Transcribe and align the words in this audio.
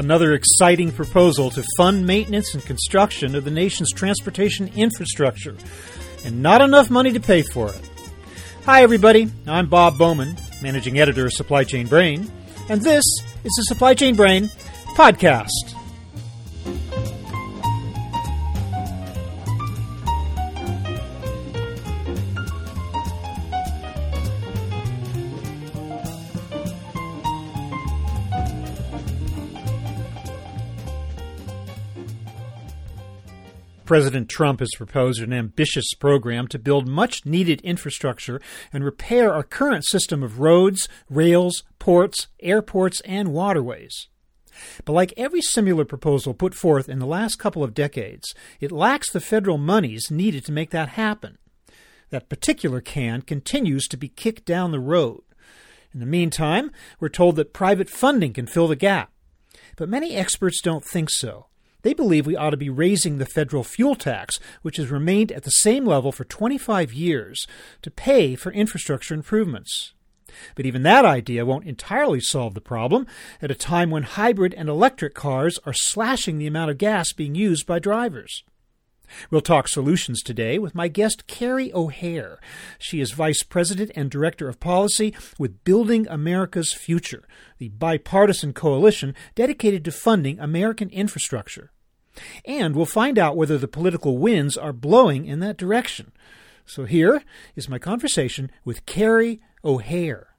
Another 0.00 0.32
exciting 0.32 0.92
proposal 0.92 1.50
to 1.50 1.62
fund 1.76 2.06
maintenance 2.06 2.54
and 2.54 2.64
construction 2.64 3.34
of 3.34 3.44
the 3.44 3.50
nation's 3.50 3.92
transportation 3.92 4.68
infrastructure, 4.74 5.54
and 6.24 6.42
not 6.42 6.62
enough 6.62 6.88
money 6.88 7.12
to 7.12 7.20
pay 7.20 7.42
for 7.42 7.68
it. 7.68 7.90
Hi, 8.64 8.82
everybody. 8.82 9.30
I'm 9.46 9.68
Bob 9.68 9.98
Bowman, 9.98 10.38
managing 10.62 10.98
editor 10.98 11.26
of 11.26 11.34
Supply 11.34 11.64
Chain 11.64 11.86
Brain, 11.86 12.32
and 12.70 12.80
this 12.80 13.04
is 13.04 13.52
the 13.58 13.64
Supply 13.68 13.92
Chain 13.92 14.16
Brain 14.16 14.44
podcast. 14.96 15.76
President 33.90 34.28
Trump 34.28 34.60
has 34.60 34.70
proposed 34.76 35.20
an 35.20 35.32
ambitious 35.32 35.94
program 35.94 36.46
to 36.46 36.60
build 36.60 36.86
much 36.86 37.26
needed 37.26 37.60
infrastructure 37.62 38.40
and 38.72 38.84
repair 38.84 39.34
our 39.34 39.42
current 39.42 39.84
system 39.84 40.22
of 40.22 40.38
roads, 40.38 40.88
rails, 41.08 41.64
ports, 41.80 42.28
airports, 42.38 43.00
and 43.00 43.32
waterways. 43.32 44.06
But 44.84 44.92
like 44.92 45.12
every 45.16 45.42
similar 45.42 45.84
proposal 45.84 46.34
put 46.34 46.54
forth 46.54 46.88
in 46.88 47.00
the 47.00 47.04
last 47.04 47.40
couple 47.40 47.64
of 47.64 47.74
decades, 47.74 48.32
it 48.60 48.70
lacks 48.70 49.10
the 49.10 49.18
federal 49.18 49.58
monies 49.58 50.08
needed 50.08 50.44
to 50.44 50.52
make 50.52 50.70
that 50.70 50.90
happen. 50.90 51.38
That 52.10 52.28
particular 52.28 52.80
can 52.80 53.22
continues 53.22 53.88
to 53.88 53.96
be 53.96 54.08
kicked 54.08 54.44
down 54.44 54.70
the 54.70 54.78
road. 54.78 55.22
In 55.92 55.98
the 55.98 56.06
meantime, 56.06 56.70
we're 57.00 57.08
told 57.08 57.34
that 57.34 57.52
private 57.52 57.90
funding 57.90 58.34
can 58.34 58.46
fill 58.46 58.68
the 58.68 58.76
gap. 58.76 59.10
But 59.74 59.88
many 59.88 60.14
experts 60.14 60.62
don't 60.62 60.84
think 60.84 61.10
so. 61.10 61.46
They 61.82 61.94
believe 61.94 62.26
we 62.26 62.36
ought 62.36 62.50
to 62.50 62.56
be 62.56 62.70
raising 62.70 63.18
the 63.18 63.26
federal 63.26 63.64
fuel 63.64 63.94
tax, 63.94 64.38
which 64.62 64.76
has 64.76 64.90
remained 64.90 65.32
at 65.32 65.44
the 65.44 65.50
same 65.50 65.84
level 65.84 66.12
for 66.12 66.24
25 66.24 66.92
years, 66.92 67.46
to 67.82 67.90
pay 67.90 68.34
for 68.34 68.52
infrastructure 68.52 69.14
improvements. 69.14 69.94
But 70.54 70.66
even 70.66 70.82
that 70.82 71.04
idea 71.04 71.46
won't 71.46 71.66
entirely 71.66 72.20
solve 72.20 72.54
the 72.54 72.60
problem 72.60 73.06
at 73.42 73.50
a 73.50 73.54
time 73.54 73.90
when 73.90 74.04
hybrid 74.04 74.54
and 74.54 74.68
electric 74.68 75.14
cars 75.14 75.58
are 75.66 75.72
slashing 75.72 76.38
the 76.38 76.46
amount 76.46 76.70
of 76.70 76.78
gas 76.78 77.12
being 77.12 77.34
used 77.34 77.66
by 77.66 77.78
drivers. 77.78 78.44
We'll 79.30 79.40
talk 79.40 79.68
solutions 79.68 80.22
today 80.22 80.58
with 80.58 80.74
my 80.74 80.88
guest, 80.88 81.26
Carrie 81.26 81.72
O'Hare. 81.72 82.38
She 82.78 83.00
is 83.00 83.12
Vice 83.12 83.42
President 83.42 83.90
and 83.94 84.10
Director 84.10 84.48
of 84.48 84.60
Policy 84.60 85.14
with 85.38 85.64
Building 85.64 86.06
America's 86.08 86.72
Future, 86.72 87.24
the 87.58 87.68
bipartisan 87.68 88.52
coalition 88.52 89.14
dedicated 89.34 89.84
to 89.84 89.92
funding 89.92 90.38
American 90.38 90.88
infrastructure. 90.90 91.70
And 92.44 92.74
we'll 92.74 92.86
find 92.86 93.18
out 93.18 93.36
whether 93.36 93.58
the 93.58 93.68
political 93.68 94.18
winds 94.18 94.56
are 94.56 94.72
blowing 94.72 95.26
in 95.26 95.40
that 95.40 95.56
direction. 95.56 96.12
So 96.66 96.84
here 96.84 97.22
is 97.56 97.68
my 97.68 97.78
conversation 97.78 98.50
with 98.64 98.86
Carrie 98.86 99.40
O'Hare. 99.64 100.29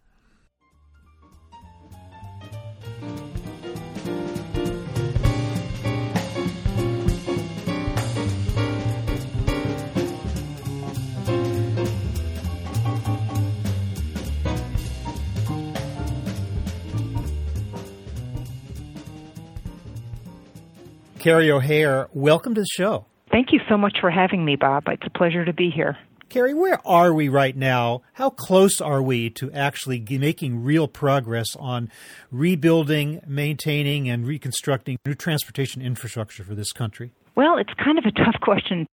Carrie 21.21 21.51
O'Hare, 21.51 22.09
welcome 22.13 22.55
to 22.55 22.61
the 22.61 22.67
show. 22.75 23.05
Thank 23.29 23.51
you 23.51 23.59
so 23.69 23.77
much 23.77 23.97
for 24.01 24.09
having 24.09 24.43
me, 24.43 24.55
Bob. 24.55 24.85
It's 24.87 25.05
a 25.05 25.15
pleasure 25.15 25.45
to 25.45 25.53
be 25.53 25.69
here. 25.69 25.95
Carrie, 26.29 26.55
where 26.55 26.79
are 26.83 27.13
we 27.13 27.29
right 27.29 27.55
now? 27.55 28.01
How 28.13 28.31
close 28.31 28.81
are 28.81 29.03
we 29.03 29.29
to 29.31 29.51
actually 29.51 30.03
making 30.09 30.63
real 30.63 30.87
progress 30.87 31.55
on 31.57 31.91
rebuilding, 32.31 33.21
maintaining, 33.27 34.09
and 34.09 34.25
reconstructing 34.25 34.97
new 35.05 35.13
transportation 35.13 35.83
infrastructure 35.83 36.43
for 36.43 36.55
this 36.55 36.71
country? 36.71 37.11
Well, 37.35 37.59
it's 37.59 37.73
kind 37.75 37.99
of 37.99 38.05
a 38.05 38.11
tough 38.11 38.41
question 38.41 38.88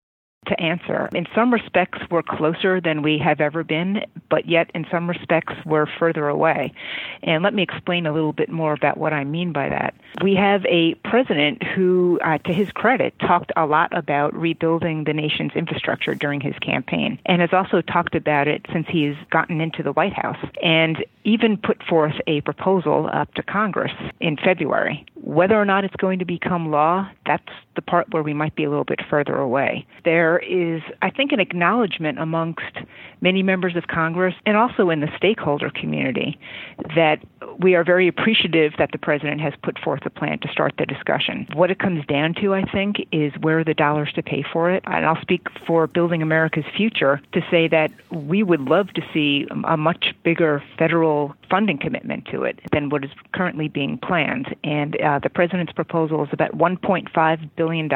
to 0.47 0.59
answer. 0.59 1.09
In 1.13 1.25
some 1.35 1.53
respects, 1.53 1.99
we're 2.09 2.23
closer 2.23 2.79
than 2.81 3.01
we 3.01 3.17
have 3.17 3.41
ever 3.41 3.63
been, 3.63 4.01
but 4.29 4.47
yet 4.47 4.71
in 4.73 4.85
some 4.89 5.09
respects, 5.09 5.53
we're 5.65 5.87
further 5.99 6.27
away. 6.27 6.73
And 7.23 7.43
let 7.43 7.53
me 7.53 7.63
explain 7.63 8.05
a 8.05 8.13
little 8.13 8.33
bit 8.33 8.49
more 8.49 8.73
about 8.73 8.97
what 8.97 9.13
I 9.13 9.23
mean 9.23 9.51
by 9.51 9.69
that. 9.69 9.95
We 10.23 10.35
have 10.35 10.65
a 10.65 10.95
president 11.03 11.63
who, 11.63 12.19
uh, 12.23 12.37
to 12.39 12.53
his 12.53 12.71
credit, 12.71 13.17
talked 13.19 13.51
a 13.55 13.65
lot 13.65 13.95
about 13.95 14.35
rebuilding 14.35 15.03
the 15.03 15.13
nation's 15.13 15.53
infrastructure 15.53 16.15
during 16.15 16.41
his 16.41 16.57
campaign 16.59 17.19
and 17.25 17.41
has 17.41 17.53
also 17.53 17.81
talked 17.81 18.15
about 18.15 18.47
it 18.47 18.65
since 18.71 18.87
he's 18.89 19.15
gotten 19.29 19.61
into 19.61 19.83
the 19.83 19.91
White 19.91 20.13
House 20.13 20.43
and 20.61 21.03
even 21.27 21.57
put 21.57 21.83
forth 21.83 22.13
a 22.25 22.39
proposal 22.41 23.09
up 23.11 23.33
to 23.33 23.43
Congress 23.43 23.91
in 24.21 24.37
February. 24.37 25.05
Whether 25.15 25.59
or 25.59 25.65
not 25.65 25.83
it's 25.83 25.95
going 25.97 26.19
to 26.19 26.25
become 26.25 26.71
law, 26.71 27.09
that's 27.25 27.51
the 27.75 27.81
part 27.81 28.11
where 28.13 28.23
we 28.23 28.33
might 28.33 28.55
be 28.55 28.63
a 28.63 28.69
little 28.69 28.85
bit 28.85 29.01
further 29.09 29.35
away. 29.35 29.85
There 30.05 30.39
is, 30.39 30.81
I 31.01 31.09
think, 31.09 31.33
an 31.33 31.41
acknowledgement 31.41 32.17
amongst 32.17 32.77
many 33.19 33.43
members 33.43 33.75
of 33.75 33.87
Congress 33.87 34.35
and 34.45 34.55
also 34.55 34.89
in 34.89 35.01
the 35.01 35.09
stakeholder 35.17 35.69
community 35.69 36.39
that 36.95 37.19
we 37.59 37.75
are 37.75 37.83
very 37.83 38.07
appreciative 38.07 38.73
that 38.77 38.91
the 38.93 38.97
president 38.97 39.41
has 39.41 39.53
put 39.61 39.77
forth 39.79 40.05
a 40.05 40.09
plan 40.09 40.39
to 40.39 40.47
start 40.47 40.75
the 40.77 40.85
discussion. 40.85 41.45
What 41.53 41.71
it 41.71 41.79
comes 41.79 42.05
down 42.05 42.35
to, 42.35 42.53
I 42.53 42.63
think, 42.63 43.05
is 43.11 43.33
where 43.41 43.59
are 43.59 43.63
the 43.65 43.73
dollars 43.73 44.13
to 44.13 44.23
pay 44.23 44.45
for 44.53 44.71
it. 44.71 44.83
And 44.87 45.05
I'll 45.05 45.21
speak 45.21 45.47
for 45.65 45.87
Building 45.87 46.21
America's 46.21 46.65
Future 46.75 47.19
to 47.33 47.41
say 47.51 47.67
that 47.67 47.91
we 48.11 48.43
would 48.43 48.61
love 48.61 48.93
to 48.93 49.01
see 49.13 49.45
a 49.65 49.75
much 49.75 50.13
bigger 50.23 50.63
federal 50.77 51.16
funding 51.49 51.77
commitment 51.77 52.25
to 52.31 52.43
it 52.43 52.59
than 52.71 52.89
what 52.89 53.03
is 53.03 53.11
currently 53.33 53.67
being 53.67 53.97
planned. 53.97 54.55
And 54.63 54.99
uh, 55.01 55.19
the 55.21 55.29
president's 55.29 55.73
proposal 55.73 56.23
is 56.23 56.29
about 56.31 56.51
$1.5 56.57 57.49
billion 57.55 57.89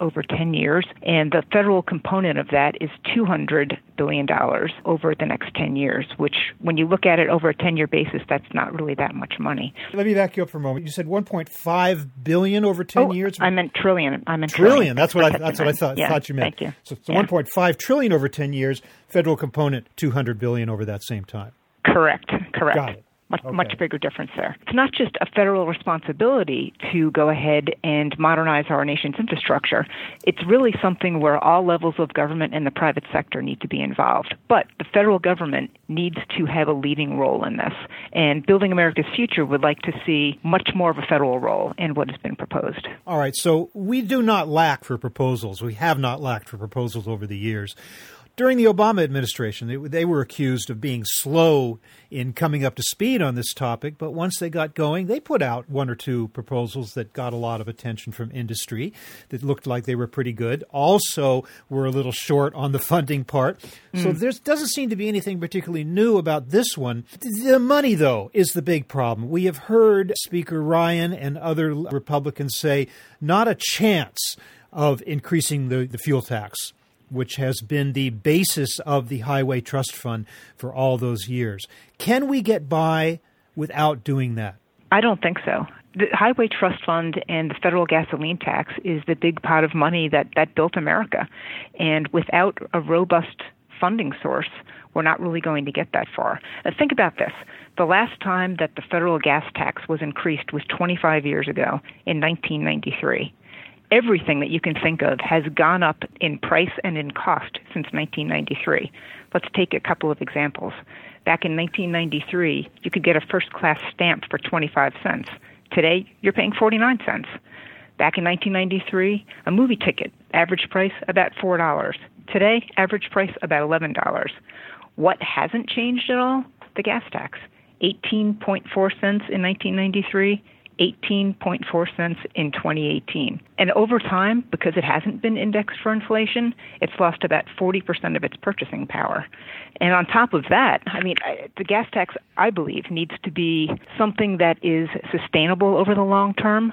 over 0.00 0.22
10 0.22 0.54
years, 0.54 0.86
and 1.02 1.32
the 1.32 1.42
federal 1.52 1.82
component 1.82 2.38
of 2.38 2.48
that 2.48 2.74
is 2.80 2.90
$200 3.16 3.78
billion 3.96 4.26
over 4.84 5.14
the 5.14 5.26
next 5.26 5.54
10 5.54 5.76
years, 5.76 6.06
which, 6.16 6.36
when 6.60 6.76
you 6.76 6.86
look 6.86 7.06
at 7.06 7.18
it 7.18 7.28
over 7.28 7.48
a 7.48 7.54
10 7.54 7.76
year 7.76 7.86
basis, 7.86 8.22
that's 8.28 8.46
not 8.54 8.72
really 8.72 8.94
that 8.94 9.14
much 9.14 9.34
money. 9.38 9.74
Let 9.92 10.06
me 10.06 10.14
back 10.14 10.36
you 10.36 10.42
up 10.42 10.50
for 10.50 10.58
a 10.58 10.60
moment. 10.60 10.86
You 10.86 10.92
said 10.92 11.06
1.5 11.06 12.10
billion 12.22 12.64
over 12.64 12.84
10 12.84 13.02
oh, 13.02 13.12
years? 13.12 13.36
I 13.40 13.50
meant 13.50 13.74
trillion. 13.74 14.22
I 14.26 14.36
meant 14.36 14.52
trillion. 14.52 14.76
trillion. 14.76 14.96
That's 14.96 15.14
what 15.14 15.24
I, 15.24 15.38
that's 15.38 15.58
what 15.58 15.68
I 15.68 15.72
thought, 15.72 15.98
yeah, 15.98 16.08
thought 16.08 16.28
you 16.28 16.34
meant. 16.34 16.56
Thank 16.56 16.60
you. 16.60 16.74
So, 16.84 16.96
so 17.02 17.12
yeah. 17.12 17.22
1.5 17.22 17.78
trillion 17.78 18.12
over 18.12 18.28
10 18.28 18.52
years, 18.52 18.82
federal 19.08 19.36
component 19.36 19.86
200 19.96 20.38
billion 20.38 20.68
over 20.70 20.84
that 20.84 21.02
same 21.02 21.24
time. 21.24 21.52
Correct. 21.84 22.30
Correct. 22.58 23.02
Much, 23.30 23.44
Okay. 23.44 23.54
much 23.54 23.76
bigger 23.78 23.98
difference 23.98 24.30
there. 24.36 24.56
It's 24.62 24.72
not 24.72 24.90
just 24.90 25.14
a 25.20 25.26
federal 25.26 25.66
responsibility 25.66 26.72
to 26.92 27.10
go 27.10 27.28
ahead 27.28 27.74
and 27.84 28.18
modernize 28.18 28.64
our 28.70 28.86
nation's 28.86 29.16
infrastructure. 29.18 29.86
It's 30.24 30.42
really 30.46 30.74
something 30.80 31.20
where 31.20 31.36
all 31.36 31.62
levels 31.62 31.96
of 31.98 32.14
government 32.14 32.54
and 32.54 32.64
the 32.64 32.70
private 32.70 33.04
sector 33.12 33.42
need 33.42 33.60
to 33.60 33.68
be 33.68 33.82
involved. 33.82 34.34
But 34.48 34.68
the 34.78 34.86
federal 34.94 35.18
government 35.18 35.76
needs 35.88 36.16
to 36.38 36.46
have 36.46 36.68
a 36.68 36.72
leading 36.72 37.18
role 37.18 37.44
in 37.44 37.58
this. 37.58 37.74
And 38.14 38.46
Building 38.46 38.72
America's 38.72 39.04
Future 39.14 39.44
would 39.44 39.60
like 39.62 39.80
to 39.82 39.92
see 40.06 40.40
much 40.42 40.70
more 40.74 40.90
of 40.90 40.96
a 40.96 41.02
federal 41.02 41.38
role 41.38 41.74
in 41.76 41.92
what 41.92 42.08
has 42.10 42.18
been 42.22 42.34
proposed. 42.34 42.88
All 43.06 43.18
right, 43.18 43.36
so 43.36 43.68
we 43.74 44.00
do 44.00 44.22
not 44.22 44.48
lack 44.48 44.84
for 44.84 44.96
proposals. 44.96 45.60
We 45.60 45.74
have 45.74 45.98
not 45.98 46.22
lacked 46.22 46.48
for 46.48 46.56
proposals 46.56 47.06
over 47.06 47.26
the 47.26 47.36
years. 47.36 47.76
During 48.38 48.56
the 48.56 48.66
Obama 48.66 49.02
administration, 49.02 49.66
they, 49.66 49.74
they 49.74 50.04
were 50.04 50.20
accused 50.20 50.70
of 50.70 50.80
being 50.80 51.02
slow 51.04 51.80
in 52.08 52.32
coming 52.32 52.64
up 52.64 52.76
to 52.76 52.84
speed 52.84 53.20
on 53.20 53.34
this 53.34 53.52
topic, 53.52 53.96
but 53.98 54.12
once 54.12 54.38
they 54.38 54.48
got 54.48 54.76
going, 54.76 55.08
they 55.08 55.18
put 55.18 55.42
out 55.42 55.68
one 55.68 55.90
or 55.90 55.96
two 55.96 56.28
proposals 56.28 56.94
that 56.94 57.12
got 57.12 57.32
a 57.32 57.36
lot 57.36 57.60
of 57.60 57.66
attention 57.66 58.12
from 58.12 58.30
industry 58.30 58.92
that 59.30 59.42
looked 59.42 59.66
like 59.66 59.86
they 59.86 59.96
were 59.96 60.06
pretty 60.06 60.32
good. 60.32 60.62
Also, 60.70 61.42
were 61.68 61.84
a 61.84 61.90
little 61.90 62.12
short 62.12 62.54
on 62.54 62.70
the 62.70 62.78
funding 62.78 63.24
part. 63.24 63.60
So 63.96 64.12
hmm. 64.12 64.18
there 64.18 64.30
doesn't 64.30 64.68
seem 64.68 64.88
to 64.90 64.96
be 64.96 65.08
anything 65.08 65.40
particularly 65.40 65.82
new 65.82 66.16
about 66.16 66.50
this 66.50 66.78
one. 66.78 67.06
The 67.18 67.58
money, 67.58 67.96
though, 67.96 68.30
is 68.32 68.52
the 68.52 68.62
big 68.62 68.86
problem. 68.86 69.30
We 69.30 69.46
have 69.46 69.58
heard 69.58 70.12
Speaker 70.16 70.62
Ryan 70.62 71.12
and 71.12 71.36
other 71.38 71.74
Republicans 71.74 72.56
say 72.56 72.86
not 73.20 73.48
a 73.48 73.56
chance 73.58 74.36
of 74.72 75.02
increasing 75.08 75.70
the, 75.70 75.86
the 75.86 75.98
fuel 75.98 76.22
tax 76.22 76.72
which 77.10 77.36
has 77.36 77.60
been 77.60 77.92
the 77.92 78.10
basis 78.10 78.78
of 78.80 79.08
the 79.08 79.20
Highway 79.20 79.60
Trust 79.60 79.94
Fund 79.94 80.26
for 80.56 80.72
all 80.72 80.98
those 80.98 81.28
years. 81.28 81.66
Can 81.98 82.28
we 82.28 82.42
get 82.42 82.68
by 82.68 83.20
without 83.56 84.04
doing 84.04 84.34
that? 84.36 84.56
I 84.90 85.00
don't 85.00 85.20
think 85.20 85.38
so. 85.44 85.66
The 85.94 86.06
Highway 86.12 86.48
Trust 86.48 86.84
Fund 86.84 87.22
and 87.28 87.50
the 87.50 87.56
federal 87.62 87.86
gasoline 87.86 88.38
tax 88.38 88.72
is 88.84 89.02
the 89.06 89.14
big 89.14 89.42
pot 89.42 89.64
of 89.64 89.74
money 89.74 90.08
that, 90.08 90.28
that 90.36 90.54
built 90.54 90.76
America. 90.76 91.28
And 91.78 92.08
without 92.08 92.58
a 92.72 92.80
robust 92.80 93.42
funding 93.80 94.12
source, 94.22 94.48
we're 94.94 95.02
not 95.02 95.20
really 95.20 95.40
going 95.40 95.64
to 95.64 95.72
get 95.72 95.88
that 95.92 96.06
far. 96.14 96.40
Now, 96.64 96.72
think 96.76 96.92
about 96.92 97.18
this. 97.18 97.32
The 97.76 97.84
last 97.84 98.20
time 98.20 98.56
that 98.58 98.74
the 98.76 98.82
federal 98.82 99.18
gas 99.18 99.44
tax 99.54 99.88
was 99.88 100.02
increased 100.02 100.52
was 100.52 100.62
25 100.76 101.24
years 101.26 101.48
ago 101.48 101.80
in 102.06 102.20
1993. 102.20 103.32
Everything 103.90 104.40
that 104.40 104.50
you 104.50 104.60
can 104.60 104.74
think 104.74 105.00
of 105.00 105.18
has 105.20 105.44
gone 105.54 105.82
up 105.82 106.04
in 106.20 106.38
price 106.38 106.72
and 106.84 106.98
in 106.98 107.10
cost 107.10 107.58
since 107.72 107.86
1993. 107.92 108.92
Let's 109.32 109.46
take 109.54 109.72
a 109.72 109.80
couple 109.80 110.10
of 110.10 110.20
examples. 110.20 110.74
Back 111.24 111.44
in 111.44 111.56
1993, 111.56 112.70
you 112.82 112.90
could 112.90 113.02
get 113.02 113.16
a 113.16 113.20
first 113.20 113.50
class 113.52 113.80
stamp 113.94 114.24
for 114.30 114.38
25 114.38 114.92
cents. 115.02 115.28
Today, 115.72 116.10
you're 116.20 116.34
paying 116.34 116.52
49 116.52 116.98
cents. 117.04 117.28
Back 117.98 118.18
in 118.18 118.24
1993, 118.24 119.26
a 119.46 119.50
movie 119.50 119.76
ticket, 119.76 120.12
average 120.32 120.68
price 120.70 120.92
about 121.08 121.32
$4. 121.34 121.94
Today, 122.32 122.66
average 122.76 123.08
price 123.10 123.32
about 123.42 123.68
$11. 123.68 123.94
What 124.96 125.20
hasn't 125.22 125.68
changed 125.68 126.10
at 126.10 126.18
all? 126.18 126.44
The 126.76 126.82
gas 126.82 127.02
tax. 127.10 127.38
18.4 127.82 128.64
cents 129.00 129.24
in 129.30 129.42
1993, 129.42 130.42
18.4 130.80 131.96
cents 131.96 132.20
in 132.34 132.52
2018. 132.52 133.40
And 133.58 133.70
over 133.72 133.98
time, 133.98 134.44
because 134.50 134.74
it 134.76 134.84
hasn't 134.84 135.20
been 135.20 135.36
indexed 135.36 135.78
for 135.82 135.92
inflation, 135.92 136.54
it's 136.80 136.92
lost 136.98 137.24
about 137.24 137.44
40% 137.58 138.16
of 138.16 138.24
its 138.24 138.36
purchasing 138.36 138.86
power. 138.86 139.26
And 139.80 139.92
on 139.92 140.06
top 140.06 140.34
of 140.34 140.44
that, 140.50 140.82
I 140.86 141.00
mean, 141.00 141.16
the 141.56 141.64
gas 141.64 141.86
tax, 141.92 142.14
I 142.36 142.50
believe, 142.50 142.90
needs 142.90 143.14
to 143.24 143.30
be 143.30 143.70
something 143.96 144.38
that 144.38 144.58
is 144.62 144.88
sustainable 145.10 145.76
over 145.76 145.94
the 145.94 146.02
long 146.02 146.34
term 146.34 146.72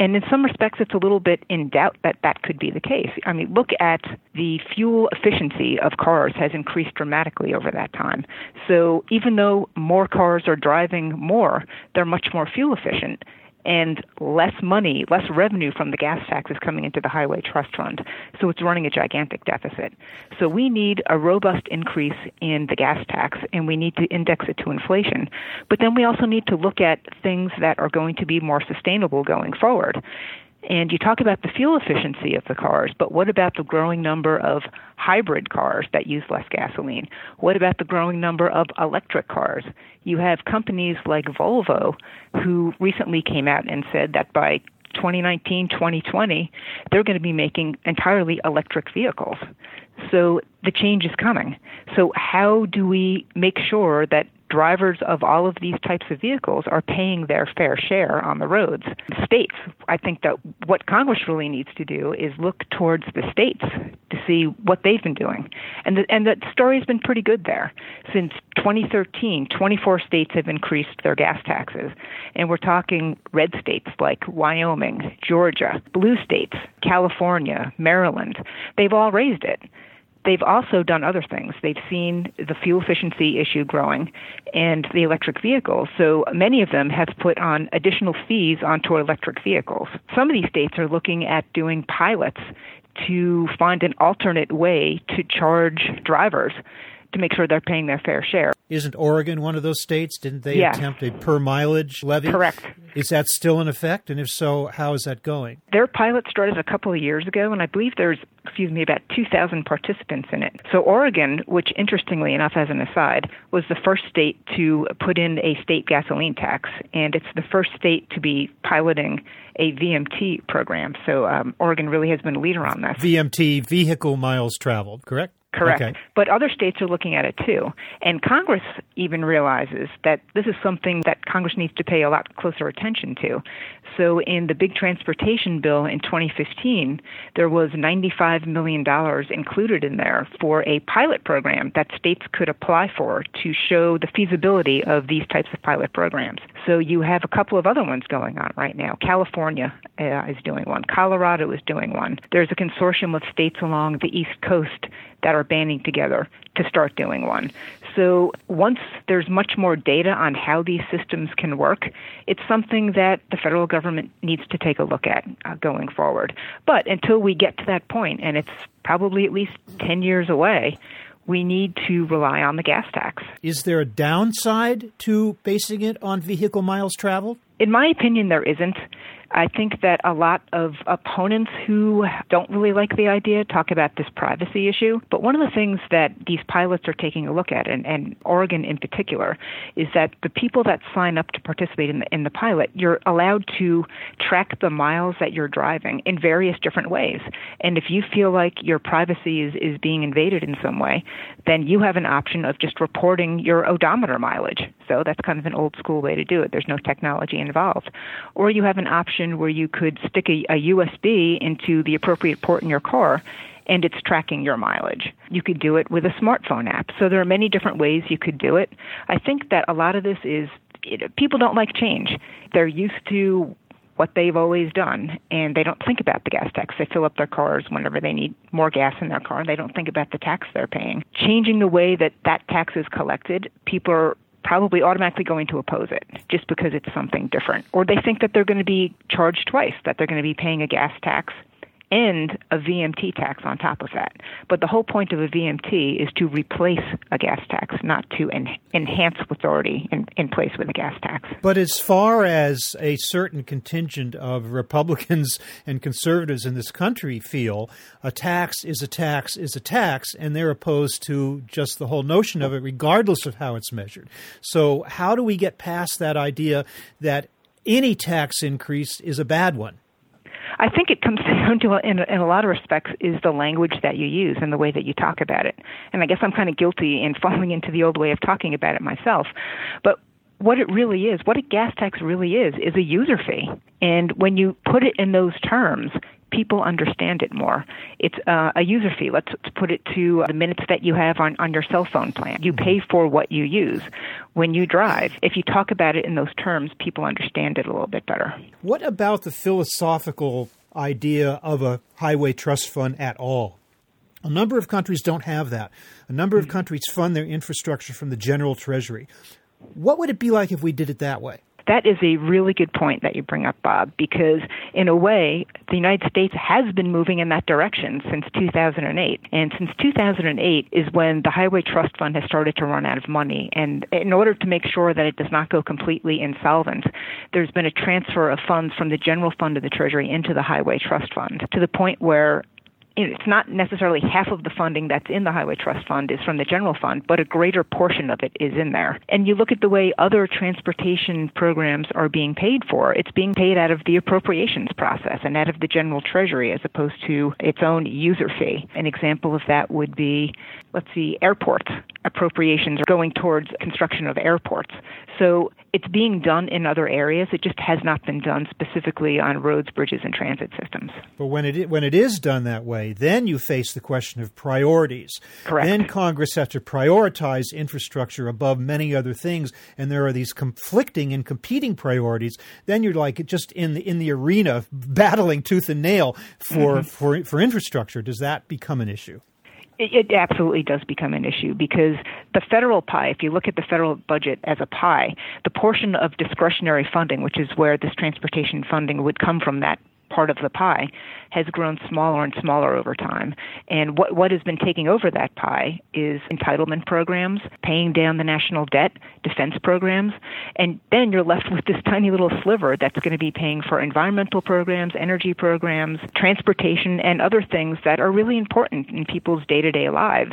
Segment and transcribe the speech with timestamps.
[0.00, 2.80] and in some respects, it's a little bit in doubt that that could be the
[2.80, 3.10] case.
[3.26, 4.00] I mean, look at
[4.34, 8.24] the fuel efficiency of cars has increased dramatically over that time.
[8.66, 11.64] So even though more cars are driving more,
[11.94, 13.22] they're much more fuel efficient
[13.64, 17.76] and less money, less revenue from the gas tax is coming into the Highway Trust
[17.76, 18.04] Fund.
[18.40, 19.92] So it's running a gigantic deficit.
[20.38, 24.46] So we need a robust increase in the gas tax and we need to index
[24.48, 25.28] it to inflation.
[25.68, 28.62] But then we also need to look at things that are going to be more
[28.66, 30.02] sustainable going forward.
[30.68, 34.02] And you talk about the fuel efficiency of the cars, but what about the growing
[34.02, 34.62] number of
[34.96, 37.08] hybrid cars that use less gasoline?
[37.38, 39.64] What about the growing number of electric cars?
[40.04, 41.94] You have companies like Volvo
[42.42, 44.60] who recently came out and said that by
[44.94, 46.52] 2019, 2020,
[46.90, 49.36] they're going to be making entirely electric vehicles.
[50.10, 51.56] So the change is coming.
[51.96, 56.64] So, how do we make sure that drivers of all of these types of vehicles
[56.66, 58.82] are paying their fair share on the roads.
[59.24, 59.54] States,
[59.88, 60.36] I think that
[60.66, 63.60] what Congress really needs to do is look towards the states
[64.10, 65.48] to see what they've been doing.
[65.84, 67.72] And the, and the story's been pretty good there.
[68.12, 71.90] Since 2013, 24 states have increased their gas taxes.
[72.34, 78.38] And we're talking red states like Wyoming, Georgia, blue states, California, Maryland.
[78.76, 79.60] They've all raised it
[80.24, 81.54] they've also done other things.
[81.62, 84.12] They've seen the fuel efficiency issue growing
[84.52, 85.88] and the electric vehicles.
[85.96, 89.88] So many of them have put on additional fees onto electric vehicles.
[90.14, 92.40] Some of these states are looking at doing pilots
[93.06, 96.52] to find an alternate way to charge drivers
[97.12, 98.52] to make sure they're paying their fair share.
[98.68, 100.18] Isn't Oregon one of those states?
[100.18, 100.76] Didn't they yes.
[100.76, 102.30] attempt a per mileage levy?
[102.30, 102.64] Correct.
[102.94, 104.10] Is that still in effect?
[104.10, 105.60] And if so, how is that going?
[105.72, 109.00] Their pilot started a couple of years ago, and I believe there's, excuse me, about
[109.14, 110.60] 2,000 participants in it.
[110.72, 115.38] So Oregon, which interestingly enough, as an aside, was the first state to put in
[115.40, 119.24] a state gasoline tax, and it's the first state to be piloting
[119.56, 120.94] a VMT program.
[121.06, 122.96] So um, Oregon really has been a leader on this.
[122.98, 125.34] VMT, vehicle miles traveled, correct?
[125.52, 125.82] Correct.
[125.82, 125.98] Okay.
[126.14, 127.72] But other states are looking at it too.
[128.02, 128.62] And Congress
[128.94, 133.16] even realizes that this is something that Congress needs to pay a lot closer attention
[133.22, 133.42] to.
[133.96, 137.00] So in the big transportation bill in 2015,
[137.34, 138.84] there was $95 million
[139.30, 144.06] included in there for a pilot program that states could apply for to show the
[144.14, 146.40] feasibility of these types of pilot programs.
[146.64, 148.96] So you have a couple of other ones going on right now.
[149.00, 150.84] California uh, is doing one.
[150.84, 152.18] Colorado is doing one.
[152.30, 154.86] There's a consortium of states along the East Coast
[155.22, 157.50] that are banding together to start doing one.
[157.96, 158.78] So once
[159.08, 161.90] there's much more data on how these systems can work,
[162.26, 166.34] it's something that the federal government needs to take a look at uh, going forward.
[166.66, 168.48] But until we get to that point, and it's
[168.84, 170.78] probably at least 10 years away,
[171.26, 173.22] we need to rely on the gas tax.
[173.42, 177.38] Is there a downside to basing it on vehicle miles traveled?
[177.58, 178.76] In my opinion, there isn't.
[179.32, 183.92] I think that a lot of opponents who don't really like the idea talk about
[183.96, 185.00] this privacy issue.
[185.10, 188.16] But one of the things that these pilots are taking a look at, and, and
[188.24, 189.38] Oregon in particular,
[189.76, 193.00] is that the people that sign up to participate in the, in the pilot, you're
[193.06, 193.84] allowed to
[194.18, 197.20] track the miles that you're driving in various different ways.
[197.60, 201.04] And if you feel like your privacy is, is being invaded in some way,
[201.46, 204.62] then you have an option of just reporting your odometer mileage.
[204.90, 206.50] So that's kind of an old school way to do it.
[206.50, 207.90] There's no technology involved.
[208.34, 212.42] Or you have an option where you could stick a, a USB into the appropriate
[212.42, 213.22] port in your car
[213.66, 215.14] and it's tracking your mileage.
[215.30, 216.90] You could do it with a smartphone app.
[216.98, 218.72] So there are many different ways you could do it.
[219.06, 220.48] I think that a lot of this is
[220.82, 222.18] it, people don't like change.
[222.52, 223.54] They're used to
[223.94, 226.74] what they've always done and they don't think about the gas tax.
[226.78, 229.40] They fill up their cars whenever they need more gas in their car.
[229.40, 231.04] And they don't think about the tax they're paying.
[231.14, 235.88] Changing the way that that tax is collected, people are probably automatically going to oppose
[235.90, 237.64] it just because it's something different.
[237.72, 240.34] Or they think that they're going to be charged twice, that they're going to be
[240.34, 241.32] paying a gas tax
[241.90, 244.16] and a VMT tax on top of that.
[244.48, 248.30] But the whole point of a VMT is to replace a gas tax, not to
[248.30, 251.28] en- enhance already in, in place with a gas tax.
[251.42, 257.70] But as far as a certain contingent of Republicans and conservatives in this country feel,
[258.02, 262.02] a tax is a tax is a tax, and they're opposed to just the whole
[262.02, 264.08] notion of it, regardless of how it's measured.
[264.40, 266.64] So, how do we get past that idea
[267.00, 267.28] that
[267.66, 269.78] any tax increase is a bad one?
[270.58, 273.74] I think it comes down to, in, in a lot of respects, is the language
[273.82, 275.58] that you use and the way that you talk about it.
[275.92, 278.54] And I guess I'm kind of guilty in falling into the old way of talking
[278.54, 279.26] about it myself.
[279.82, 280.00] But
[280.38, 283.48] what it really is, what a gas tax really is, is a user fee.
[283.82, 285.90] And when you put it in those terms,
[286.30, 287.64] people understand it more.
[287.98, 289.10] It's uh, a user fee.
[289.10, 292.12] Let's, let's put it to the minutes that you have on, on your cell phone
[292.12, 292.42] plan.
[292.42, 293.82] You pay for what you use.
[294.34, 297.72] When you drive, if you talk about it in those terms, people understand it a
[297.72, 298.34] little bit better.
[298.62, 303.58] What about the philosophical idea of a highway trust fund at all?
[304.22, 305.70] A number of countries don't have that.
[306.08, 309.08] A number of countries fund their infrastructure from the general treasury.
[309.74, 311.40] What would it be like if we did it that way?
[311.70, 314.40] That is a really good point that you bring up, Bob, because
[314.74, 319.20] in a way, the United States has been moving in that direction since 2008.
[319.30, 323.08] And since 2008 is when the Highway Trust Fund has started to run out of
[323.08, 323.50] money.
[323.52, 326.86] And in order to make sure that it does not go completely insolvent,
[327.32, 330.42] there's been a transfer of funds from the general fund of the Treasury into the
[330.42, 332.42] Highway Trust Fund to the point where
[332.96, 336.38] it's not necessarily half of the funding that's in the Highway Trust Fund is from
[336.38, 338.98] the general fund, but a greater portion of it is in there.
[339.08, 343.34] And you look at the way other transportation programs are being paid for, it's being
[343.34, 347.32] paid out of the appropriations process and out of the general treasury as opposed to
[347.40, 348.68] its own user fee.
[348.74, 350.34] An example of that would be,
[350.74, 351.70] let's see, airports.
[352.04, 354.74] Appropriations are going towards construction of airports.
[355.18, 357.28] So it's being done in other areas.
[357.32, 360.90] It just has not been done specifically on roads, bridges, and transit systems.
[361.16, 364.34] But when it when it is done that way, then you face the question of
[364.34, 365.20] priorities.
[365.44, 365.66] Correct.
[365.66, 371.12] Then Congress has to prioritize infrastructure above many other things, and there are these conflicting
[371.12, 372.36] and competing priorities.
[372.66, 376.82] Then you're like just in the in the arena battling tooth and nail for mm-hmm.
[376.82, 378.02] for for infrastructure.
[378.02, 379.20] Does that become an issue?
[379.82, 381.96] It, absolutely does become an issue because
[382.34, 385.94] the federal pie, if you look at the federal budget as a pie, the portion
[385.94, 389.78] of discretionary funding, which is where this transportation funding would come from that
[390.10, 390.88] part of the pie
[391.30, 393.34] has grown smaller and smaller over time.
[393.68, 398.24] And what what has been taking over that pie is entitlement programs, paying down the
[398.24, 400.12] national debt, defense programs,
[400.56, 403.80] and then you're left with this tiny little sliver that's going to be paying for
[403.80, 409.90] environmental programs, energy programs, transportation and other things that are really important in people's day-to-day
[409.90, 410.32] lives.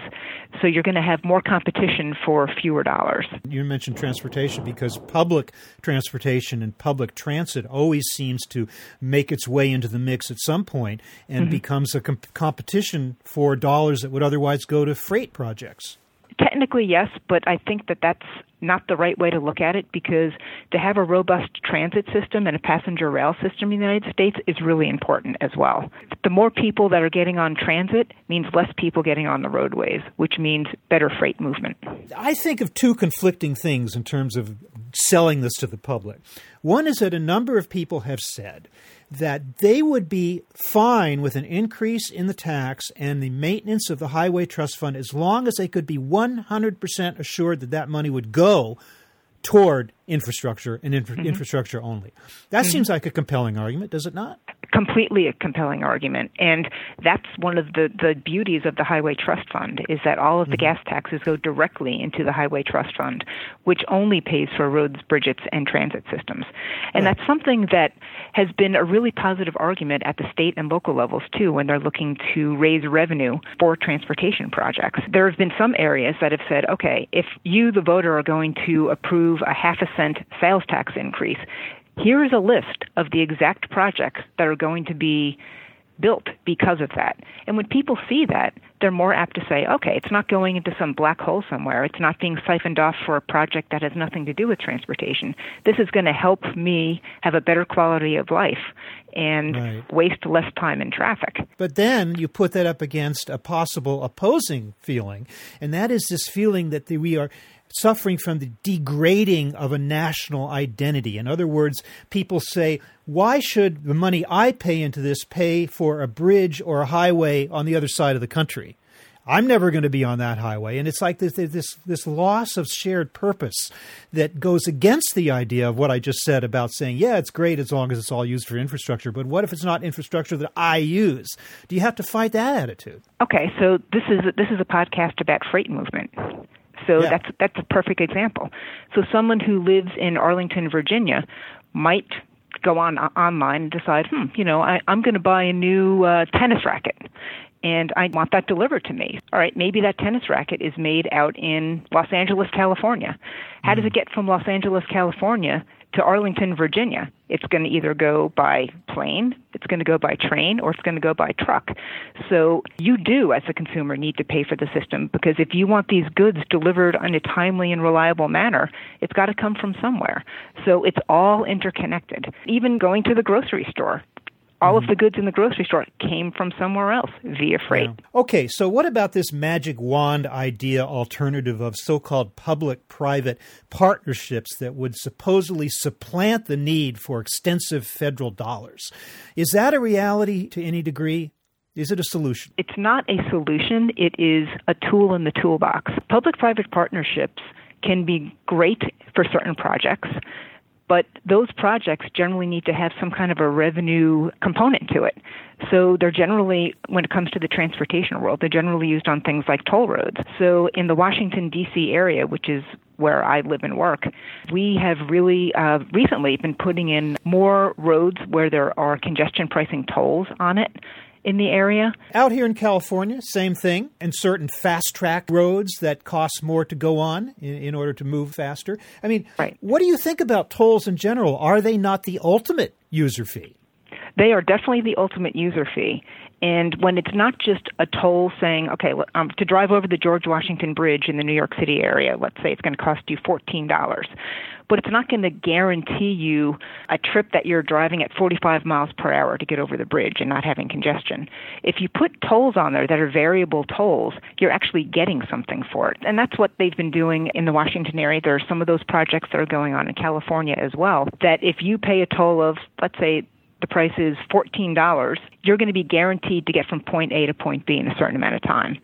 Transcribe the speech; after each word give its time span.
So 0.62 0.68
you're 0.68 0.84
going 0.84 0.96
to 0.96 1.02
have 1.02 1.24
more 1.24 1.42
competition 1.42 2.16
for 2.26 2.50
fewer 2.62 2.84
dollars. 2.84 3.26
You 3.48 3.64
mentioned 3.64 3.98
transportation 3.98 4.64
because 4.64 4.98
public 5.08 5.52
transportation 5.82 6.64
and 6.64 6.78
public 6.78 7.16
transit 7.16 7.66
always 7.66 8.06
seems 8.14 8.46
to 8.48 8.68
make 9.02 9.32
its 9.32 9.48
way 9.48 9.67
into 9.72 9.88
the 9.88 10.00
mix 10.00 10.32
at 10.32 10.40
some 10.40 10.66
point 10.66 11.02
and 11.28 11.44
mm-hmm. 11.44 11.52
becomes 11.52 11.96
a 11.96 12.02
comp- 12.02 12.34
competition 12.34 13.18
for 13.24 13.56
dollars 13.56 14.02
that 14.02 14.12
would 14.12 14.24
otherwise 14.24 14.66
go 14.66 14.86
to 14.86 14.96
freight 14.96 15.34
projects. 15.34 15.98
Technically, 16.40 16.86
yes, 16.86 17.08
but 17.28 17.48
I 17.48 17.58
think 17.58 17.88
that 17.88 17.98
that's 18.02 18.26
not 18.62 18.84
the 18.88 18.96
right 18.96 19.18
way 19.18 19.30
to 19.30 19.40
look 19.40 19.62
at 19.62 19.76
it 19.76 19.92
because 19.92 20.32
to 20.72 20.78
have 20.78 20.98
a 20.98 21.04
robust 21.04 21.50
transit 21.64 22.06
system 22.14 22.48
and 22.48 22.56
a 22.56 22.60
passenger 22.60 23.10
rail 23.10 23.36
system 23.42 23.72
in 23.72 23.80
the 23.80 23.86
United 23.86 24.12
States 24.12 24.38
is 24.48 24.56
really 24.64 24.90
important 24.90 25.38
as 25.42 25.52
well. 25.58 25.90
The 26.24 26.30
more 26.30 26.50
people 26.50 26.90
that 26.90 27.02
are 27.02 27.10
getting 27.10 27.38
on 27.38 27.56
transit 27.56 28.12
means 28.28 28.46
less 28.54 28.72
people 28.78 29.04
getting 29.04 29.28
on 29.28 29.42
the 29.42 29.50
roadways, 29.50 30.02
which 30.18 30.34
means 30.40 30.68
better 30.90 31.12
freight 31.20 31.40
movement. 31.40 31.78
I 32.16 32.34
think 32.34 32.62
of 32.62 32.74
two 32.74 32.96
conflicting 32.96 33.56
things 33.56 33.96
in 33.96 34.04
terms 34.04 34.36
of 34.36 34.58
selling 34.94 35.42
this 35.42 35.54
to 35.54 35.68
the 35.68 35.78
public. 35.78 36.20
One 36.62 36.88
is 36.88 36.98
that 36.98 37.14
a 37.14 37.20
number 37.20 37.58
of 37.58 37.70
people 37.70 38.02
have 38.02 38.20
said 38.20 38.70
that 39.10 39.60
they 39.60 39.82
would 39.82 40.10
be 40.10 40.44
fine 40.54 41.22
with 41.22 41.36
an 41.36 41.46
increase 41.46 42.10
in 42.12 42.28
the 42.28 42.34
tax 42.34 42.92
and 42.96 43.24
the 43.24 43.30
maintenance 43.30 43.90
of 43.90 44.00
the 44.00 44.10
Highway 44.10 44.46
Trust 44.46 44.78
Fund 44.78 44.98
as 44.98 45.14
long 45.14 45.48
as 45.48 45.56
they 45.56 45.68
could 45.68 45.86
be 45.86 45.98
100% 45.98 47.20
assured 47.20 47.60
that 47.62 47.72
that 47.72 47.90
money 47.90 48.10
would 48.10 48.32
go 48.32 48.78
toward 49.44 49.94
infrastructure 50.08 50.80
and 50.84 50.96
infra- 50.96 51.18
mm-hmm. 51.18 51.28
infrastructure 51.28 51.82
only. 51.82 52.14
That 52.50 52.64
mm-hmm. 52.64 52.72
seems 52.72 52.90
like 52.90 53.06
a 53.06 53.12
compelling 53.12 53.58
argument, 53.58 53.92
does 53.92 54.06
it 54.06 54.14
not? 54.14 54.40
Completely 54.72 55.28
a 55.28 55.34
compelling 55.34 55.84
argument. 55.84 56.32
And 56.40 56.70
that's 57.04 57.26
one 57.40 57.58
of 57.58 57.68
the, 57.74 57.90
the 58.00 58.16
beauties 58.16 58.62
of 58.66 58.76
the 58.76 58.84
Highway 58.84 59.16
Trust 59.16 59.52
Fund 59.52 59.82
is 59.90 60.00
that 60.06 60.18
all 60.20 60.42
of 60.42 60.50
the 60.50 60.58
mm-hmm. 60.58 60.76
gas 60.76 60.80
taxes 60.86 61.22
go 61.24 61.36
directly 61.36 62.02
into 62.02 62.24
the 62.24 62.32
Highway 62.32 62.64
Trust 62.64 62.96
Fund, 62.98 63.24
which 63.66 63.82
only 63.90 64.22
pays 64.22 64.48
for 64.56 64.70
roads, 64.70 64.96
bridges, 65.10 65.36
and 65.52 65.68
transit 65.68 66.04
systems. 66.16 66.46
And 66.94 67.06
right. 67.06 67.16
that's 67.16 67.28
something 67.28 67.68
that 67.72 67.94
has 68.34 68.48
been 68.58 68.76
a 68.76 68.84
really 68.84 69.12
positive 69.12 69.56
argument 69.58 70.04
at 70.06 70.18
the 70.18 70.26
state 70.32 70.54
and 70.58 70.70
local 70.70 70.96
levels 70.96 71.24
too 71.38 71.52
when 71.52 71.68
they're 71.68 71.80
looking 71.80 72.18
to 72.34 72.56
raise 72.58 72.86
revenue 72.88 73.38
for 73.60 73.76
transportation 73.76 74.50
projects. 74.50 75.00
There 75.12 75.30
have 75.30 75.38
been 75.38 75.52
some 75.58 75.76
areas 75.78 76.16
that 76.22 76.32
have 76.32 76.42
said, 76.48 76.66
okay, 76.70 77.08
if 77.12 77.26
you, 77.44 77.72
the 77.72 77.82
voter, 77.82 78.18
are 78.18 78.24
going 78.24 78.56
to 78.66 78.90
approve 78.90 79.40
a 79.42 79.54
half 79.54 79.78
a 79.82 79.88
cent 79.98 80.20
sales 80.40 80.64
tax 80.70 80.94
increase. 80.96 81.40
Here 81.98 82.24
is 82.24 82.32
a 82.32 82.40
list 82.40 82.86
of 82.96 83.08
the 83.12 83.22
exact 83.22 83.72
projects 83.72 84.22
that 84.38 84.48
are 84.48 84.56
going 84.56 84.86
to 84.86 84.94
be 84.94 85.38
built 86.00 86.28
because 86.46 86.80
of 86.82 86.90
that. 86.96 87.18
And 87.48 87.58
when 87.58 87.68
people 87.68 87.98
see 88.08 88.26
that, 88.28 88.54
they're 88.80 88.92
more 88.92 89.14
apt 89.14 89.36
to 89.36 89.42
say, 89.50 89.66
okay, 89.66 89.96
it's 89.96 90.12
not 90.12 90.28
going 90.28 90.56
into 90.56 90.76
some 90.78 90.94
black 90.94 91.20
hole 91.20 91.44
somewhere. 91.50 91.84
It's 91.84 92.00
not 92.00 92.20
being 92.20 92.38
siphoned 92.46 92.78
off 92.78 92.96
for 93.06 93.16
a 93.16 93.22
project 93.22 93.72
that 93.72 93.82
has 93.82 93.94
nothing 93.96 94.26
to 94.28 94.34
do 94.34 94.48
with 94.48 94.60
transportation. 94.60 95.34
This 95.66 95.78
is 95.80 95.90
going 95.90 96.06
to 96.06 96.14
help 96.14 96.44
me 96.56 97.02
have 97.22 97.34
a 97.34 97.42
better 97.42 97.66
quality 97.66 98.16
of 98.16 98.30
life 98.30 98.58
and 99.14 99.56
right. 99.56 99.92
waste 99.92 100.26
less 100.26 100.52
time 100.60 100.82
in 100.82 100.92
traffic. 100.92 101.38
But 101.58 101.76
then 101.76 102.16
you 102.16 102.28
put 102.28 102.52
that 102.52 102.68
up 102.68 102.82
against 102.82 103.30
a 103.30 103.40
possible 103.40 104.04
opposing 104.04 104.76
feeling, 104.80 105.26
and 105.60 105.74
that 105.74 105.90
is 105.90 106.06
this 106.08 106.28
feeling 106.28 106.70
that 106.70 106.88
we 106.90 107.18
are 107.18 107.32
suffering 107.80 108.18
from 108.18 108.40
the 108.40 108.52
degrading 108.64 109.54
of 109.56 109.72
a 109.72 109.78
national 109.78 110.48
identity. 110.50 111.18
In 111.18 111.28
other 111.28 111.48
words, 111.48 111.84
people 112.10 112.40
say, 112.40 112.80
why 113.06 113.40
should 113.40 113.84
the 113.84 113.94
money 113.94 114.26
I 114.30 114.52
pay 114.52 114.82
into 114.82 115.02
this 115.02 115.24
pay 115.24 115.66
for 115.66 116.02
a 116.02 116.08
bridge 116.08 116.62
or 116.62 116.82
a 116.82 116.86
highway 116.88 117.48
on 117.48 117.66
the 117.66 117.76
other 117.76 117.88
side 117.88 118.16
of 118.16 118.22
the 118.22 118.28
country? 118.28 118.78
I'm 119.28 119.46
never 119.46 119.72
going 119.72 119.84
to 119.84 119.90
be 119.90 120.06
on 120.06 120.20
that 120.20 120.38
highway. 120.38 120.78
And 120.78 120.88
it's 120.88 121.02
like 121.02 121.20
this, 121.20 121.34
this, 121.34 121.76
this 121.86 122.08
loss 122.08 122.56
of 122.56 122.66
shared 122.68 123.12
purpose 123.12 123.70
that 124.14 124.40
goes 124.40 124.66
against 124.68 125.14
the 125.16 125.32
idea 125.32 125.68
of 125.68 125.78
what 125.78 125.92
I 125.92 126.00
just 126.00 126.20
said 126.20 126.46
about 126.46 126.72
saying, 126.72 126.98
yeah, 126.98 127.18
it's 127.18 127.30
great 127.30 127.60
as 127.60 127.72
long 127.72 127.92
as 127.92 128.00
it's 128.00 128.12
all 128.12 128.26
used 128.26 128.48
for 128.48 128.58
infrastructure. 128.58 129.12
But 129.12 129.26
what 129.26 129.44
if 129.44 129.52
it's 129.52 129.66
not 129.66 129.84
infrastructure 129.84 130.38
that 130.38 130.52
I 130.56 130.78
use? 130.78 131.28
Do 131.68 131.76
you 131.76 131.82
have 131.82 131.96
to 131.96 132.04
fight 132.04 132.32
that 132.32 132.56
attitude? 132.56 133.02
Okay, 133.22 133.52
so 133.60 133.80
this 133.92 134.04
is 134.10 134.22
this 134.38 134.48
is 134.50 134.62
a 134.62 134.66
podcast 134.66 135.20
about 135.20 135.42
freight 135.52 135.70
movement. 135.70 136.12
So 136.86 137.02
Yeah. 137.02 137.10
that's 137.10 137.30
that's 137.40 137.58
a 137.58 137.64
perfect 137.64 138.02
example. 138.02 138.50
So 138.94 139.04
someone 139.12 139.40
who 139.40 139.64
lives 139.64 139.92
in 139.98 140.18
Arlington, 140.18 140.70
Virginia, 140.70 141.26
might 141.74 142.08
go 142.64 142.78
on 142.78 142.98
online 142.98 143.64
and 143.64 143.72
decide, 143.72 144.08
hmm, 144.08 144.26
you 144.36 144.44
know, 144.44 144.62
I, 144.62 144.80
I'm 144.88 145.02
going 145.02 145.14
to 145.14 145.20
buy 145.20 145.44
a 145.44 145.54
new 145.54 146.04
uh, 146.04 146.26
tennis 146.34 146.66
racket, 146.66 146.98
and 147.64 147.94
I 147.96 148.08
want 148.14 148.32
that 148.32 148.48
delivered 148.48 148.84
to 148.86 148.94
me. 148.94 149.20
All 149.32 149.40
right, 149.40 149.56
maybe 149.56 149.82
that 149.82 149.98
tennis 150.00 150.30
racket 150.30 150.62
is 150.62 150.74
made 150.78 151.08
out 151.12 151.38
in 151.38 151.86
Los 151.92 152.08
Angeles, 152.12 152.50
California. 152.54 153.18
How 153.64 153.76
does 153.76 153.86
it 153.86 153.94
get 153.94 154.10
from 154.12 154.28
Los 154.28 154.48
Angeles, 154.48 154.84
California? 154.92 155.64
To 155.98 156.04
Arlington, 156.04 156.56
Virginia. 156.56 157.12
It's 157.28 157.44
going 157.46 157.64
to 157.64 157.70
either 157.72 157.96
go 157.96 158.32
by 158.36 158.68
plane, 158.88 159.34
it's 159.54 159.66
going 159.66 159.80
to 159.80 159.84
go 159.84 159.98
by 159.98 160.16
train, 160.16 160.60
or 160.60 160.70
it's 160.70 160.82
going 160.84 160.94
to 160.94 161.02
go 161.02 161.16
by 161.16 161.32
truck. 161.40 161.70
So 162.30 162.62
you 162.78 162.98
do, 162.98 163.34
as 163.34 163.42
a 163.50 163.54
consumer, 163.54 163.98
need 163.98 164.16
to 164.18 164.24
pay 164.24 164.44
for 164.44 164.56
the 164.56 164.68
system 164.80 165.10
because 165.12 165.38
if 165.40 165.56
you 165.56 165.66
want 165.66 165.88
these 165.88 166.08
goods 166.14 166.38
delivered 166.52 166.96
in 167.04 167.16
a 167.16 167.20
timely 167.20 167.72
and 167.72 167.82
reliable 167.82 168.28
manner, 168.28 168.70
it's 169.02 169.12
got 169.14 169.26
to 169.26 169.34
come 169.34 169.56
from 169.56 169.74
somewhere. 169.82 170.24
So 170.66 170.84
it's 170.84 171.00
all 171.10 171.44
interconnected. 171.46 172.32
Even 172.46 172.78
going 172.78 173.02
to 173.06 173.16
the 173.16 173.24
grocery 173.24 173.66
store, 173.72 174.04
all 174.62 174.78
of 174.78 174.84
mm-hmm. 174.84 174.92
the 174.92 174.96
goods 174.96 175.16
in 175.18 175.26
the 175.26 175.32
grocery 175.32 175.66
store 175.66 175.86
came 176.00 176.32
from 176.32 176.52
somewhere 176.58 176.92
else 176.92 177.12
via 177.24 177.60
freight. 177.68 177.90
Okay, 178.16 178.48
so 178.48 178.68
what 178.68 178.86
about 178.86 179.14
this 179.14 179.32
magic 179.32 179.80
wand 179.80 180.26
idea 180.26 180.84
alternative 180.84 181.62
of 181.62 181.76
so 181.76 182.00
called 182.00 182.36
public 182.36 182.88
private 182.88 183.40
partnerships 183.70 184.58
that 184.58 184.76
would 184.76 184.96
supposedly 184.96 185.70
supplant 185.70 186.46
the 186.46 186.58
need 186.58 187.00
for 187.00 187.20
extensive 187.20 187.86
federal 187.86 188.32
dollars? 188.32 188.92
Is 189.36 189.50
that 189.54 189.74
a 189.74 189.80
reality 189.80 190.48
to 190.50 190.64
any 190.64 190.82
degree? 190.82 191.32
Is 191.76 191.92
it 191.92 192.00
a 192.00 192.04
solution? 192.04 192.54
It's 192.58 192.76
not 192.76 193.08
a 193.08 193.18
solution, 193.30 193.92
it 193.98 194.16
is 194.18 194.48
a 194.68 194.74
tool 194.90 195.14
in 195.14 195.26
the 195.26 195.32
toolbox. 195.32 195.92
Public 196.10 196.38
private 196.40 196.72
partnerships 196.72 197.44
can 197.84 198.04
be 198.04 198.36
great 198.48 198.82
for 199.14 199.24
certain 199.32 199.54
projects, 199.54 200.10
but 200.88 201.06
those 201.26 201.52
projects 201.52 202.06
generally 202.14 202.46
need 202.46 202.66
to 202.66 202.74
have 202.74 202.92
some 203.00 203.12
kind 203.12 203.32
of 203.32 203.40
a 203.40 203.50
revenue 203.50 204.32
component 204.42 204.90
to 204.90 205.04
it. 205.04 205.18
So 205.70 205.98
they're 206.00 206.12
generally, 206.12 206.76
when 206.88 207.04
it 207.04 207.10
comes 207.10 207.32
to 207.32 207.40
the 207.40 207.48
transportation 207.48 208.22
world, 208.22 208.40
they're 208.40 208.50
generally 208.50 208.88
used 208.88 209.08
on 209.08 209.22
things 209.22 209.46
like 209.48 209.66
toll 209.66 209.88
roads. 209.88 210.18
So 210.38 210.70
in 210.76 210.88
the 210.88 210.96
Washington, 210.96 211.50
D.C. 211.50 211.92
area, 211.92 212.28
which 212.28 212.48
is 212.48 212.64
where 212.98 213.24
I 213.24 213.42
live 213.42 213.64
and 213.64 213.78
work, 213.78 214.08
we 214.52 214.78
have 214.82 214.98
really 215.10 215.54
uh, 215.56 215.80
recently 215.94 216.38
been 216.38 216.56
putting 216.56 216.90
in 216.90 217.18
more 217.26 217.74
roads 217.78 218.18
where 218.28 218.50
there 218.50 218.78
are 218.80 218.98
congestion 218.98 219.48
pricing 219.48 219.86
tolls 219.86 220.28
on 220.40 220.58
it 220.58 220.72
in 221.28 221.36
the 221.36 221.50
area. 221.50 221.92
Out 222.14 222.32
here 222.32 222.46
in 222.46 222.54
California, 222.54 223.20
same 223.22 223.54
thing, 223.54 223.90
and 224.00 224.16
certain 224.16 224.48
fast 224.48 224.96
track 224.96 225.26
roads 225.30 225.74
that 225.82 226.06
cost 226.06 226.42
more 226.42 226.64
to 226.64 226.74
go 226.74 227.00
on 227.00 227.36
in, 227.42 227.56
in 227.56 227.76
order 227.76 227.92
to 227.92 228.06
move 228.06 228.34
faster. 228.34 228.80
I 229.04 229.10
mean, 229.10 229.26
Right. 229.38 229.58
what 229.60 229.80
do 229.80 229.86
you 229.86 229.98
think 229.98 230.22
about 230.22 230.50
tolls 230.50 230.88
in 230.88 230.96
general? 230.96 231.38
Are 231.38 231.60
they 231.60 231.78
not 231.78 232.04
the 232.04 232.18
ultimate 232.24 232.76
user 232.90 233.26
fee? 233.26 233.58
They 234.16 234.32
are 234.32 234.42
definitely 234.42 234.82
the 234.82 234.96
ultimate 234.98 235.36
user 235.36 235.68
fee. 235.76 236.02
And 236.42 236.76
when 236.82 236.98
it's 236.98 237.14
not 237.14 237.40
just 237.40 237.70
a 237.80 237.88
toll 237.88 238.32
saying, 238.40 238.70
okay, 238.70 238.94
um, 239.16 239.32
to 239.38 239.46
drive 239.46 239.72
over 239.72 239.88
the 239.88 239.98
George 239.98 240.28
Washington 240.28 240.74
Bridge 240.74 241.06
in 241.08 241.18
the 241.18 241.24
New 241.24 241.34
York 241.34 241.54
City 241.60 241.82
area, 241.82 242.16
let's 242.20 242.38
say 242.44 242.52
it's 242.52 242.62
going 242.62 242.76
to 242.76 242.84
cost 242.84 243.02
you 243.08 243.18
$14. 243.18 244.06
But 244.70 244.80
it's 244.80 244.92
not 244.92 245.08
going 245.08 245.22
to 245.22 245.30
guarantee 245.30 246.12
you 246.12 246.58
a 246.90 246.98
trip 246.98 247.32
that 247.32 247.46
you're 247.46 247.64
driving 247.64 248.04
at 248.04 248.14
45 248.14 248.66
miles 248.66 248.90
per 248.98 249.12
hour 249.14 249.38
to 249.38 249.46
get 249.46 249.60
over 249.60 249.78
the 249.78 249.86
bridge 249.86 250.18
and 250.20 250.30
not 250.30 250.44
having 250.44 250.68
congestion. 250.68 251.28
If 251.64 251.80
you 251.80 251.88
put 251.90 252.20
tolls 252.22 252.58
on 252.58 252.74
there 252.74 252.86
that 252.86 253.00
are 253.00 253.10
variable 253.10 253.64
tolls, 253.64 254.14
you're 254.40 254.52
actually 254.52 254.84
getting 254.84 255.24
something 255.30 255.64
for 255.72 255.92
it. 255.92 255.98
And 256.02 256.20
that's 256.20 256.38
what 256.38 256.52
they've 256.60 256.76
been 256.76 256.92
doing 256.92 257.32
in 257.34 257.46
the 257.46 257.54
Washington 257.54 257.98
area. 257.98 258.20
There 258.22 258.36
are 258.36 258.48
some 258.48 258.62
of 258.62 258.68
those 258.68 258.84
projects 258.84 259.30
that 259.32 259.40
are 259.40 259.46
going 259.46 259.74
on 259.74 259.88
in 259.88 259.96
California 259.96 260.56
as 260.62 260.74
well. 260.76 261.08
That 261.22 261.40
if 261.42 261.62
you 261.62 261.78
pay 261.78 262.02
a 262.02 262.06
toll 262.06 262.44
of, 262.44 262.58
let's 262.82 263.00
say, 263.00 263.26
the 263.62 263.68
price 263.68 263.94
is 263.98 264.16
$14, 264.32 265.18
you're 265.44 265.58
going 265.58 265.68
to 265.68 265.74
be 265.74 265.84
guaranteed 265.84 266.46
to 266.46 266.54
get 266.54 266.66
from 266.68 266.82
point 266.82 267.12
A 267.12 267.26
to 267.26 267.34
point 267.34 267.66
B 267.66 267.78
in 267.78 267.88
a 267.88 267.96
certain 267.98 268.16
amount 268.16 268.36
of 268.36 268.42
time. 268.44 268.80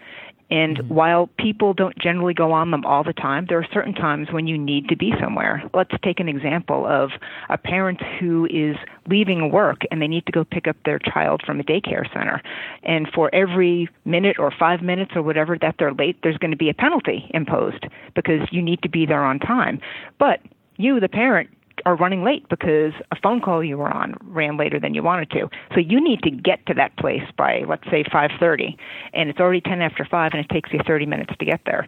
And 0.54 0.78
mm-hmm. 0.78 0.94
while 0.94 1.30
people 1.40 1.74
don't 1.74 1.98
generally 1.98 2.34
go 2.34 2.52
on 2.52 2.70
them 2.72 2.86
all 2.86 3.04
the 3.04 3.14
time, 3.14 3.48
there 3.50 3.58
are 3.58 3.68
certain 3.74 3.94
times 3.94 4.28
when 4.32 4.46
you 4.46 4.58
need 4.58 4.88
to 4.90 4.96
be 4.96 5.12
somewhere. 5.20 5.64
Let's 5.74 5.94
take 6.04 6.20
an 6.20 6.30
example 6.30 6.86
of 6.86 7.10
a 7.50 7.58
parent 7.58 8.02
who 8.20 8.46
is 8.52 8.76
leaving 9.08 9.52
work 9.52 9.82
and 9.90 10.02
they 10.02 10.08
need 10.08 10.26
to 10.28 10.32
go 10.32 10.44
pick 10.44 10.68
up 10.68 10.78
their 10.86 11.00
child 11.00 11.42
from 11.46 11.60
a 11.60 11.64
daycare 11.64 12.12
center. 12.14 12.42
And 12.84 13.08
for 13.14 13.34
every 13.34 13.90
minute 14.06 14.38
or 14.38 14.52
five 14.52 14.82
minutes 14.82 15.12
or 15.16 15.24
whatever 15.24 15.58
that 15.60 15.76
they're 15.80 15.94
late, 15.94 16.18
there's 16.22 16.38
going 16.38 16.52
to 16.52 16.58
be 16.58 16.70
a 16.70 16.74
penalty 16.74 17.30
imposed 17.34 17.86
because 18.16 18.48
you 18.52 18.62
need 18.62 18.82
to 18.84 18.90
be 18.90 19.06
there 19.06 19.24
on 19.24 19.40
time. 19.40 19.80
But 20.20 20.40
you, 20.78 21.00
the 21.00 21.10
parent, 21.10 21.50
are 21.86 21.96
running 21.96 22.24
late 22.24 22.48
because 22.50 22.94
a 23.12 23.16
phone 23.22 23.42
call 23.42 23.64
you 23.64 23.78
were 23.78 23.92
on 23.92 24.16
ran 24.24 24.58
later 24.58 24.80
than 24.80 24.94
you 24.94 25.04
wanted 25.04 25.30
to. 25.32 25.50
So 25.74 25.80
you 25.80 26.02
need 26.02 26.22
to 26.24 26.32
get 26.32 26.66
to 26.68 26.74
that 26.76 26.96
place 26.98 27.24
by 27.38 27.64
let's 27.68 27.84
say 27.90 28.04
5:30 28.04 28.78
and 29.14 29.30
it's 29.30 29.40
already 29.40 29.62
10 29.62 29.82
after 29.82 30.06
5 30.06 30.32
and 30.34 30.44
it 30.44 30.50
takes 30.50 30.72
you 30.72 30.80
30 30.86 31.06
minutes 31.06 31.34
to 31.40 31.46
get 31.46 31.62
there. 31.66 31.88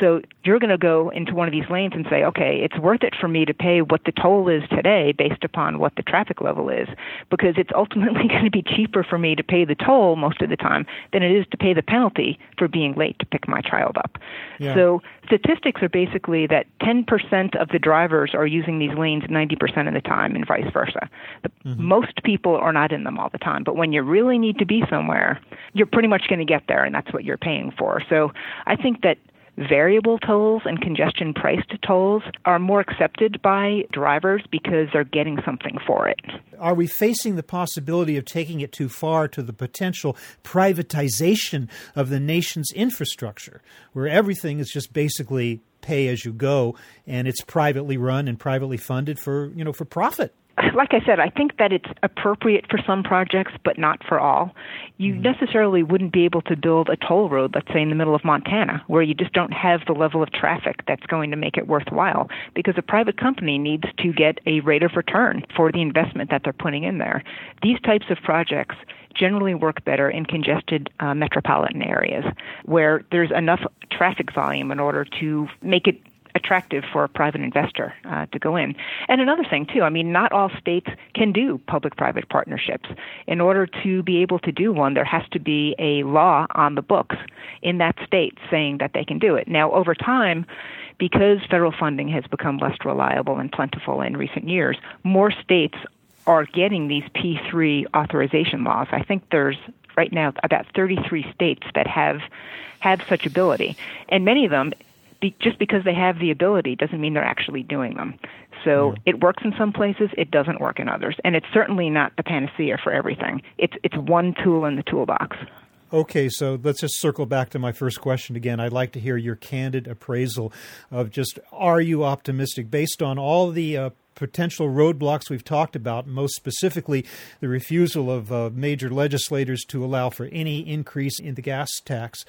So 0.00 0.22
you're 0.44 0.58
going 0.58 0.70
to 0.70 0.78
go 0.78 1.10
into 1.10 1.34
one 1.34 1.48
of 1.48 1.52
these 1.52 1.68
lanes 1.70 1.92
and 1.94 2.06
say, 2.08 2.24
"Okay, 2.24 2.60
it's 2.62 2.78
worth 2.78 3.02
it 3.02 3.14
for 3.14 3.28
me 3.28 3.44
to 3.44 3.54
pay 3.54 3.82
what 3.82 4.04
the 4.04 4.12
toll 4.12 4.48
is 4.48 4.62
today 4.68 5.12
based 5.12 5.44
upon 5.44 5.78
what 5.78 5.94
the 5.96 6.02
traffic 6.02 6.40
level 6.40 6.68
is 6.68 6.88
because 7.30 7.54
it's 7.56 7.70
ultimately 7.74 8.28
going 8.34 8.44
to 8.44 8.50
be 8.50 8.62
cheaper 8.62 9.02
for 9.02 9.18
me 9.18 9.34
to 9.34 9.42
pay 9.42 9.64
the 9.64 9.74
toll 9.74 10.16
most 10.16 10.40
of 10.42 10.50
the 10.50 10.56
time 10.56 10.86
than 11.12 11.22
it 11.22 11.30
is 11.30 11.46
to 11.50 11.56
pay 11.56 11.72
the 11.72 11.82
penalty 11.82 12.38
for 12.58 12.68
being 12.68 12.94
late 12.94 13.18
to 13.18 13.26
pick 13.26 13.46
my 13.48 13.60
child 13.60 13.96
up." 13.98 14.18
Yeah. 14.58 14.74
So 14.74 15.02
statistics 15.26 15.82
are 15.82 15.88
basically 15.88 16.46
that 16.46 16.66
10% 16.80 17.56
of 17.60 17.68
the 17.68 17.78
drivers 17.78 18.32
are 18.34 18.46
using 18.46 18.78
these 18.78 18.96
lanes 18.96 19.24
90% 19.24 19.88
of 19.88 19.94
the 19.94 20.00
time 20.00 20.34
and 20.34 20.46
vice 20.46 20.70
versa. 20.72 21.08
The, 21.42 21.48
mm-hmm. 21.64 21.84
Most 21.84 22.22
people 22.22 22.56
are 22.56 22.72
not 22.72 22.92
in 22.92 23.04
them 23.04 23.18
all 23.18 23.30
the 23.30 23.38
time, 23.38 23.64
but 23.64 23.76
when 23.76 23.92
you 23.92 24.02
really 24.02 24.38
need 24.38 24.58
to 24.58 24.66
be 24.66 24.84
somewhere, 24.88 25.40
you're 25.72 25.86
pretty 25.86 26.08
much 26.08 26.28
going 26.28 26.38
to 26.38 26.44
get 26.44 26.64
there 26.68 26.84
and 26.84 26.94
that's 26.94 27.12
what 27.12 27.24
you're 27.24 27.36
paying 27.38 27.72
for. 27.78 28.02
So 28.08 28.32
I 28.66 28.76
think 28.76 29.02
that 29.02 29.18
variable 29.56 30.18
tolls 30.18 30.62
and 30.64 30.80
congestion 30.80 31.32
priced 31.32 31.72
tolls 31.86 32.22
are 32.44 32.58
more 32.58 32.80
accepted 32.80 33.40
by 33.42 33.82
drivers 33.92 34.42
because 34.50 34.88
they're 34.92 35.04
getting 35.04 35.38
something 35.44 35.78
for 35.86 36.08
it. 36.08 36.20
Are 36.58 36.74
we 36.74 36.86
facing 36.86 37.36
the 37.36 37.42
possibility 37.42 38.16
of 38.16 38.24
taking 38.24 38.60
it 38.60 38.72
too 38.72 38.88
far 38.88 39.28
to 39.28 39.42
the 39.42 39.52
potential 39.52 40.16
privatization 40.42 41.68
of 41.94 42.08
the 42.08 42.20
nation's 42.20 42.70
infrastructure, 42.74 43.62
where 43.92 44.08
everything 44.08 44.58
is 44.58 44.70
just 44.70 44.92
basically 44.92 45.60
pay 45.80 46.08
as 46.08 46.24
you 46.24 46.32
go 46.32 46.74
and 47.06 47.28
it's 47.28 47.42
privately 47.42 47.96
run 47.96 48.26
and 48.26 48.40
privately 48.40 48.78
funded 48.78 49.18
for, 49.18 49.52
you 49.54 49.64
know, 49.64 49.72
for 49.72 49.84
profit? 49.84 50.34
like 50.74 50.90
I 50.92 51.04
said, 51.04 51.20
I 51.20 51.30
think 51.30 51.58
that 51.58 51.72
it's 51.72 51.88
appropriate 52.02 52.66
for 52.70 52.78
some 52.86 53.02
projects, 53.02 53.52
but 53.64 53.78
not 53.78 54.02
for 54.06 54.20
all. 54.20 54.54
You 54.98 55.14
necessarily 55.14 55.82
wouldn't 55.82 56.12
be 56.12 56.24
able 56.24 56.42
to 56.42 56.56
build 56.56 56.88
a 56.88 56.96
toll 56.96 57.28
road, 57.28 57.52
let's 57.54 57.72
say 57.72 57.82
in 57.82 57.88
the 57.88 57.94
middle 57.94 58.14
of 58.14 58.24
Montana, 58.24 58.82
where 58.86 59.02
you 59.02 59.14
just 59.14 59.32
don't 59.32 59.52
have 59.52 59.80
the 59.86 59.92
level 59.92 60.22
of 60.22 60.30
traffic 60.32 60.84
that's 60.86 61.04
going 61.06 61.30
to 61.30 61.36
make 61.36 61.56
it 61.56 61.66
worthwhile, 61.66 62.28
because 62.54 62.74
a 62.76 62.82
private 62.82 63.16
company 63.16 63.58
needs 63.58 63.84
to 63.98 64.12
get 64.12 64.38
a 64.46 64.60
rate 64.60 64.82
of 64.82 64.92
return 64.96 65.42
for 65.56 65.72
the 65.72 65.82
investment 65.82 66.30
that 66.30 66.42
they're 66.44 66.52
putting 66.52 66.84
in 66.84 66.98
there. 66.98 67.22
These 67.62 67.80
types 67.80 68.06
of 68.10 68.18
projects 68.22 68.76
generally 69.14 69.54
work 69.54 69.84
better 69.84 70.10
in 70.10 70.24
congested 70.26 70.90
uh, 71.00 71.14
metropolitan 71.14 71.82
areas 71.82 72.24
where 72.64 73.04
there's 73.12 73.30
enough 73.30 73.60
traffic 73.90 74.32
volume 74.34 74.72
in 74.72 74.80
order 74.80 75.04
to 75.20 75.46
make 75.62 75.86
it 75.86 76.00
attractive 76.34 76.84
for 76.92 77.04
a 77.04 77.08
private 77.08 77.40
investor 77.40 77.94
uh, 78.04 78.26
to 78.26 78.38
go 78.38 78.56
in. 78.56 78.74
And 79.08 79.20
another 79.20 79.44
thing, 79.44 79.66
too, 79.66 79.82
I 79.82 79.90
mean, 79.90 80.12
not 80.12 80.32
all 80.32 80.50
states 80.58 80.88
can 81.14 81.32
do 81.32 81.60
public 81.66 81.96
private 81.96 82.28
partnerships. 82.28 82.88
In 83.26 83.40
order 83.40 83.66
to 83.84 84.02
be 84.02 84.18
able 84.18 84.38
to 84.40 84.52
do 84.52 84.72
one, 84.72 84.94
there 84.94 85.04
has 85.04 85.22
to 85.30 85.38
be 85.38 85.74
a 85.78 86.02
law 86.02 86.46
on 86.54 86.74
the 86.74 86.82
books 86.82 87.16
in 87.62 87.78
that 87.78 87.96
state 88.04 88.36
saying 88.50 88.78
that 88.78 88.92
they 88.94 89.04
can 89.04 89.18
do 89.18 89.36
it. 89.36 89.46
Now, 89.46 89.72
over 89.72 89.94
time, 89.94 90.44
because 90.98 91.38
federal 91.50 91.72
funding 91.72 92.08
has 92.08 92.24
become 92.26 92.58
less 92.58 92.76
reliable 92.84 93.38
and 93.38 93.50
plentiful 93.50 94.00
in 94.00 94.16
recent 94.16 94.48
years, 94.48 94.76
more 95.02 95.30
states 95.30 95.76
are 96.26 96.44
getting 96.44 96.88
these 96.88 97.04
P3 97.14 97.86
authorization 97.94 98.64
laws. 98.64 98.88
I 98.90 99.02
think 99.02 99.24
there's 99.30 99.58
right 99.96 100.12
now 100.12 100.32
about 100.42 100.66
33 100.74 101.30
states 101.34 101.66
that 101.74 101.86
have 101.86 102.20
have 102.80 103.00
such 103.08 103.24
ability, 103.24 103.76
and 104.10 104.24
many 104.26 104.44
of 104.44 104.50
them 104.50 104.72
be, 105.24 105.36
just 105.40 105.58
because 105.58 105.84
they 105.84 105.94
have 105.94 106.18
the 106.18 106.30
ability 106.30 106.76
doesn't 106.76 107.00
mean 107.00 107.14
they're 107.14 107.24
actually 107.24 107.62
doing 107.62 107.96
them. 107.96 108.18
So 108.64 108.94
it 109.04 109.20
works 109.20 109.42
in 109.44 109.52
some 109.58 109.72
places, 109.72 110.10
it 110.16 110.30
doesn't 110.30 110.60
work 110.60 110.78
in 110.80 110.88
others, 110.88 111.16
and 111.24 111.36
it's 111.36 111.46
certainly 111.52 111.90
not 111.90 112.12
the 112.16 112.22
panacea 112.22 112.78
for 112.82 112.92
everything. 112.92 113.42
It's 113.58 113.74
it's 113.82 113.96
one 113.96 114.34
tool 114.42 114.64
in 114.64 114.76
the 114.76 114.82
toolbox. 114.82 115.36
Okay, 115.92 116.28
so 116.28 116.58
let's 116.62 116.80
just 116.80 116.98
circle 116.98 117.26
back 117.26 117.50
to 117.50 117.58
my 117.58 117.72
first 117.72 118.00
question 118.00 118.36
again. 118.36 118.58
I'd 118.58 118.72
like 118.72 118.92
to 118.92 119.00
hear 119.00 119.16
your 119.16 119.36
candid 119.36 119.86
appraisal 119.86 120.52
of 120.90 121.10
just 121.10 121.38
are 121.52 121.80
you 121.80 122.04
optimistic 122.04 122.70
based 122.70 123.02
on 123.02 123.18
all 123.18 123.50
the 123.50 123.76
uh, 123.76 123.90
potential 124.14 124.68
roadblocks 124.68 125.30
we've 125.30 125.44
talked 125.44 125.76
about, 125.76 126.06
most 126.06 126.34
specifically 126.34 127.04
the 127.40 127.48
refusal 127.48 128.10
of 128.10 128.32
uh, 128.32 128.50
major 128.52 128.90
legislators 128.90 129.64
to 129.68 129.84
allow 129.84 130.10
for 130.10 130.26
any 130.26 130.60
increase 130.60 131.20
in 131.20 131.34
the 131.34 131.42
gas 131.42 131.70
tax. 131.84 132.24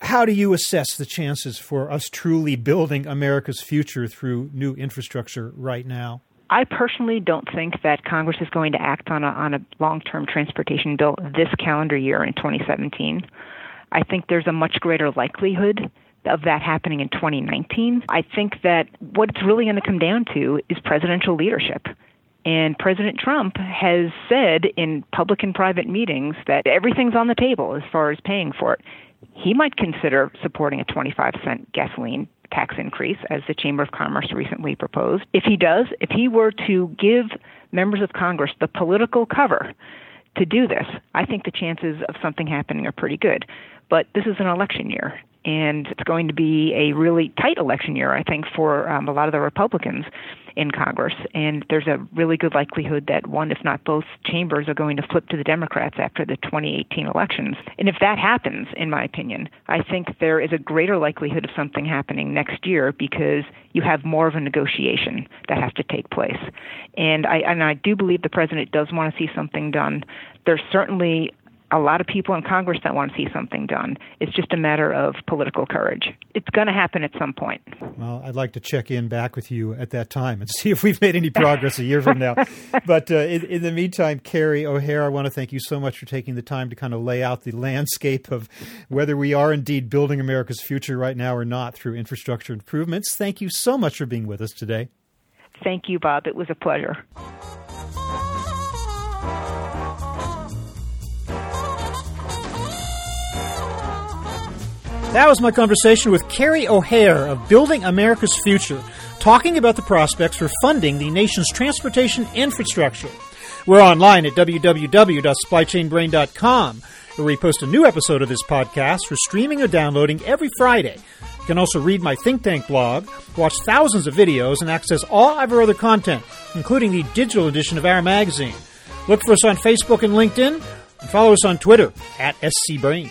How 0.00 0.24
do 0.24 0.32
you 0.32 0.52
assess 0.52 0.96
the 0.96 1.04
chances 1.04 1.58
for 1.58 1.90
us 1.90 2.08
truly 2.08 2.56
building 2.56 3.06
America's 3.06 3.60
future 3.60 4.06
through 4.06 4.50
new 4.52 4.74
infrastructure 4.74 5.52
right 5.56 5.86
now? 5.86 6.22
I 6.50 6.64
personally 6.64 7.20
don't 7.20 7.46
think 7.54 7.82
that 7.82 8.04
Congress 8.04 8.38
is 8.40 8.48
going 8.48 8.72
to 8.72 8.80
act 8.80 9.10
on 9.10 9.22
a, 9.22 9.28
on 9.28 9.54
a 9.54 9.60
long 9.80 10.00
term 10.00 10.24
transportation 10.26 10.96
bill 10.96 11.16
this 11.36 11.48
calendar 11.58 11.96
year 11.96 12.24
in 12.24 12.32
2017. 12.32 13.26
I 13.92 14.02
think 14.02 14.26
there's 14.28 14.46
a 14.46 14.52
much 14.52 14.76
greater 14.80 15.10
likelihood 15.10 15.90
of 16.24 16.42
that 16.42 16.62
happening 16.62 17.00
in 17.00 17.08
2019. 17.10 18.04
I 18.08 18.22
think 18.22 18.62
that 18.62 18.86
what 19.00 19.30
it's 19.30 19.42
really 19.44 19.64
going 19.64 19.76
to 19.76 19.82
come 19.82 19.98
down 19.98 20.24
to 20.34 20.60
is 20.68 20.78
presidential 20.84 21.36
leadership. 21.36 21.86
And 22.44 22.78
President 22.78 23.18
Trump 23.18 23.56
has 23.56 24.10
said 24.28 24.66
in 24.76 25.04
public 25.12 25.42
and 25.42 25.54
private 25.54 25.86
meetings 25.86 26.34
that 26.46 26.66
everything's 26.66 27.14
on 27.14 27.28
the 27.28 27.34
table 27.34 27.74
as 27.74 27.82
far 27.92 28.10
as 28.10 28.18
paying 28.24 28.52
for 28.58 28.74
it. 28.74 28.80
He 29.34 29.54
might 29.54 29.76
consider 29.76 30.30
supporting 30.42 30.80
a 30.80 30.84
25 30.84 31.34
cent 31.44 31.72
gasoline 31.72 32.28
tax 32.52 32.76
increase, 32.78 33.18
as 33.30 33.42
the 33.46 33.54
Chamber 33.54 33.82
of 33.82 33.90
Commerce 33.90 34.32
recently 34.32 34.74
proposed. 34.74 35.24
If 35.32 35.44
he 35.44 35.56
does, 35.56 35.86
if 36.00 36.10
he 36.10 36.28
were 36.28 36.50
to 36.66 36.94
give 36.98 37.26
members 37.72 38.00
of 38.00 38.12
Congress 38.14 38.50
the 38.60 38.68
political 38.68 39.26
cover 39.26 39.72
to 40.36 40.46
do 40.46 40.66
this, 40.66 40.86
I 41.14 41.26
think 41.26 41.44
the 41.44 41.50
chances 41.50 42.00
of 42.08 42.14
something 42.22 42.46
happening 42.46 42.86
are 42.86 42.92
pretty 42.92 43.16
good. 43.16 43.44
But 43.90 44.06
this 44.14 44.24
is 44.26 44.36
an 44.38 44.46
election 44.46 44.90
year, 44.90 45.20
and 45.48 45.86
it's 45.86 46.02
going 46.02 46.28
to 46.28 46.34
be 46.34 46.74
a 46.74 46.92
really 46.92 47.32
tight 47.40 47.56
election 47.56 47.96
year, 47.96 48.14
I 48.14 48.22
think, 48.22 48.44
for 48.54 48.86
um, 48.86 49.08
a 49.08 49.12
lot 49.12 49.28
of 49.28 49.32
the 49.32 49.40
Republicans 49.40 50.04
in 50.56 50.70
Congress. 50.70 51.14
And 51.32 51.64
there's 51.70 51.86
a 51.86 51.96
really 52.14 52.36
good 52.36 52.54
likelihood 52.54 53.06
that 53.08 53.28
one, 53.28 53.50
if 53.50 53.56
not 53.64 53.82
both, 53.84 54.04
chambers 54.26 54.68
are 54.68 54.74
going 54.74 54.98
to 54.98 55.06
flip 55.10 55.26
to 55.28 55.38
the 55.38 55.44
Democrats 55.44 55.96
after 55.98 56.26
the 56.26 56.36
2018 56.42 57.06
elections. 57.06 57.56
And 57.78 57.88
if 57.88 57.94
that 58.02 58.18
happens, 58.18 58.66
in 58.76 58.90
my 58.90 59.02
opinion, 59.02 59.48
I 59.68 59.82
think 59.82 60.08
there 60.20 60.38
is 60.38 60.52
a 60.52 60.58
greater 60.58 60.98
likelihood 60.98 61.46
of 61.46 61.50
something 61.56 61.86
happening 61.86 62.34
next 62.34 62.66
year 62.66 62.92
because 62.92 63.44
you 63.72 63.80
have 63.80 64.04
more 64.04 64.26
of 64.26 64.34
a 64.34 64.40
negotiation 64.40 65.26
that 65.48 65.62
has 65.62 65.72
to 65.74 65.82
take 65.84 66.10
place. 66.10 66.36
And 66.98 67.24
I 67.24 67.38
and 67.38 67.62
I 67.62 67.72
do 67.72 67.96
believe 67.96 68.20
the 68.20 68.28
president 68.28 68.70
does 68.70 68.88
want 68.92 69.14
to 69.14 69.18
see 69.18 69.30
something 69.34 69.70
done. 69.70 70.04
There's 70.44 70.60
certainly 70.70 71.32
a 71.70 71.78
lot 71.78 72.00
of 72.00 72.06
people 72.06 72.34
in 72.34 72.42
Congress 72.42 72.78
that 72.82 72.94
want 72.94 73.12
to 73.12 73.16
see 73.16 73.28
something 73.32 73.66
done. 73.66 73.96
It's 74.20 74.34
just 74.34 74.52
a 74.52 74.56
matter 74.56 74.92
of 74.92 75.14
political 75.26 75.66
courage. 75.66 76.08
It's 76.34 76.48
going 76.50 76.66
to 76.66 76.72
happen 76.72 77.02
at 77.02 77.10
some 77.18 77.32
point. 77.32 77.60
Well, 77.98 78.22
I'd 78.24 78.36
like 78.36 78.52
to 78.52 78.60
check 78.60 78.90
in 78.90 79.08
back 79.08 79.36
with 79.36 79.50
you 79.50 79.74
at 79.74 79.90
that 79.90 80.08
time 80.08 80.40
and 80.40 80.48
see 80.58 80.70
if 80.70 80.82
we've 80.82 81.00
made 81.00 81.14
any 81.14 81.30
progress 81.30 81.78
a 81.78 81.84
year 81.84 82.02
from 82.02 82.18
now. 82.18 82.34
But 82.86 83.10
uh, 83.10 83.16
in, 83.16 83.44
in, 83.44 83.62
the 83.62 83.72
meantime, 83.72 84.18
Carrie 84.18 84.64
O'Hare, 84.64 85.04
I 85.04 85.08
want 85.08 85.26
to 85.26 85.30
thank 85.30 85.52
you 85.52 85.60
so 85.60 85.80
much 85.80 85.98
for 85.98 86.06
taking 86.06 86.36
the 86.36 86.42
time 86.42 86.70
to 86.70 86.76
kind 86.76 86.94
of 86.94 87.02
lay 87.02 87.22
out 87.22 87.42
the 87.42 87.50
landscape 87.50 88.30
of 88.30 88.48
whether 88.88 89.16
we 89.16 89.34
are 89.34 89.52
indeed 89.52 89.90
building 89.90 90.20
America's 90.20 90.60
future 90.60 90.96
right 90.96 91.16
now 91.16 91.36
or 91.36 91.44
not 91.44 91.74
through 91.74 91.94
infrastructure 91.94 92.52
improvements. 92.52 93.14
Thank 93.16 93.40
you 93.40 93.50
so 93.50 93.76
much 93.76 93.98
for 93.98 94.06
being 94.06 94.26
with 94.26 94.40
us 94.40 94.52
today. 94.52 94.88
Thank 95.62 95.88
you, 95.88 95.98
Bob. 95.98 96.26
It 96.26 96.34
was 96.34 96.48
a 96.50 96.54
pleasure. 96.54 97.04
That 105.12 105.26
was 105.26 105.40
my 105.40 105.50
conversation 105.50 106.12
with 106.12 106.28
Carrie 106.28 106.68
O'Hare 106.68 107.26
of 107.26 107.48
Building 107.48 107.82
America's 107.82 108.38
Future, 108.44 108.82
talking 109.18 109.56
about 109.56 109.74
the 109.74 109.82
prospects 109.82 110.36
for 110.36 110.50
funding 110.60 110.98
the 110.98 111.10
nation's 111.10 111.48
transportation 111.48 112.28
infrastructure. 112.34 113.08
We're 113.66 113.80
online 113.80 114.26
at 114.26 114.34
www.supplychainbrain.com, 114.34 116.82
where 117.16 117.24
we 117.24 117.36
post 117.36 117.62
a 117.62 117.66
new 117.66 117.86
episode 117.86 118.20
of 118.22 118.28
this 118.28 118.42
podcast 118.42 119.06
for 119.08 119.16
streaming 119.16 119.62
or 119.62 119.66
downloading 119.66 120.22
every 120.24 120.50
Friday. 120.58 120.98
You 121.40 121.46
can 121.46 121.58
also 121.58 121.80
read 121.80 122.02
my 122.02 122.14
think 122.16 122.42
tank 122.42 122.66
blog, 122.66 123.08
watch 123.36 123.54
thousands 123.64 124.06
of 124.06 124.14
videos, 124.14 124.60
and 124.60 124.70
access 124.70 125.04
all 125.04 125.38
of 125.38 125.50
our 125.50 125.62
other 125.62 125.74
content, 125.74 126.22
including 126.54 126.92
the 126.92 127.02
digital 127.14 127.48
edition 127.48 127.78
of 127.78 127.86
our 127.86 128.02
magazine. 128.02 128.54
Look 129.08 129.22
for 129.24 129.32
us 129.32 129.42
on 129.44 129.56
Facebook 129.56 130.02
and 130.02 130.12
LinkedIn, 130.12 130.62
and 131.00 131.10
follow 131.10 131.32
us 131.32 131.46
on 131.46 131.56
Twitter 131.58 131.92
at 132.18 132.36
scbrain. 132.40 133.10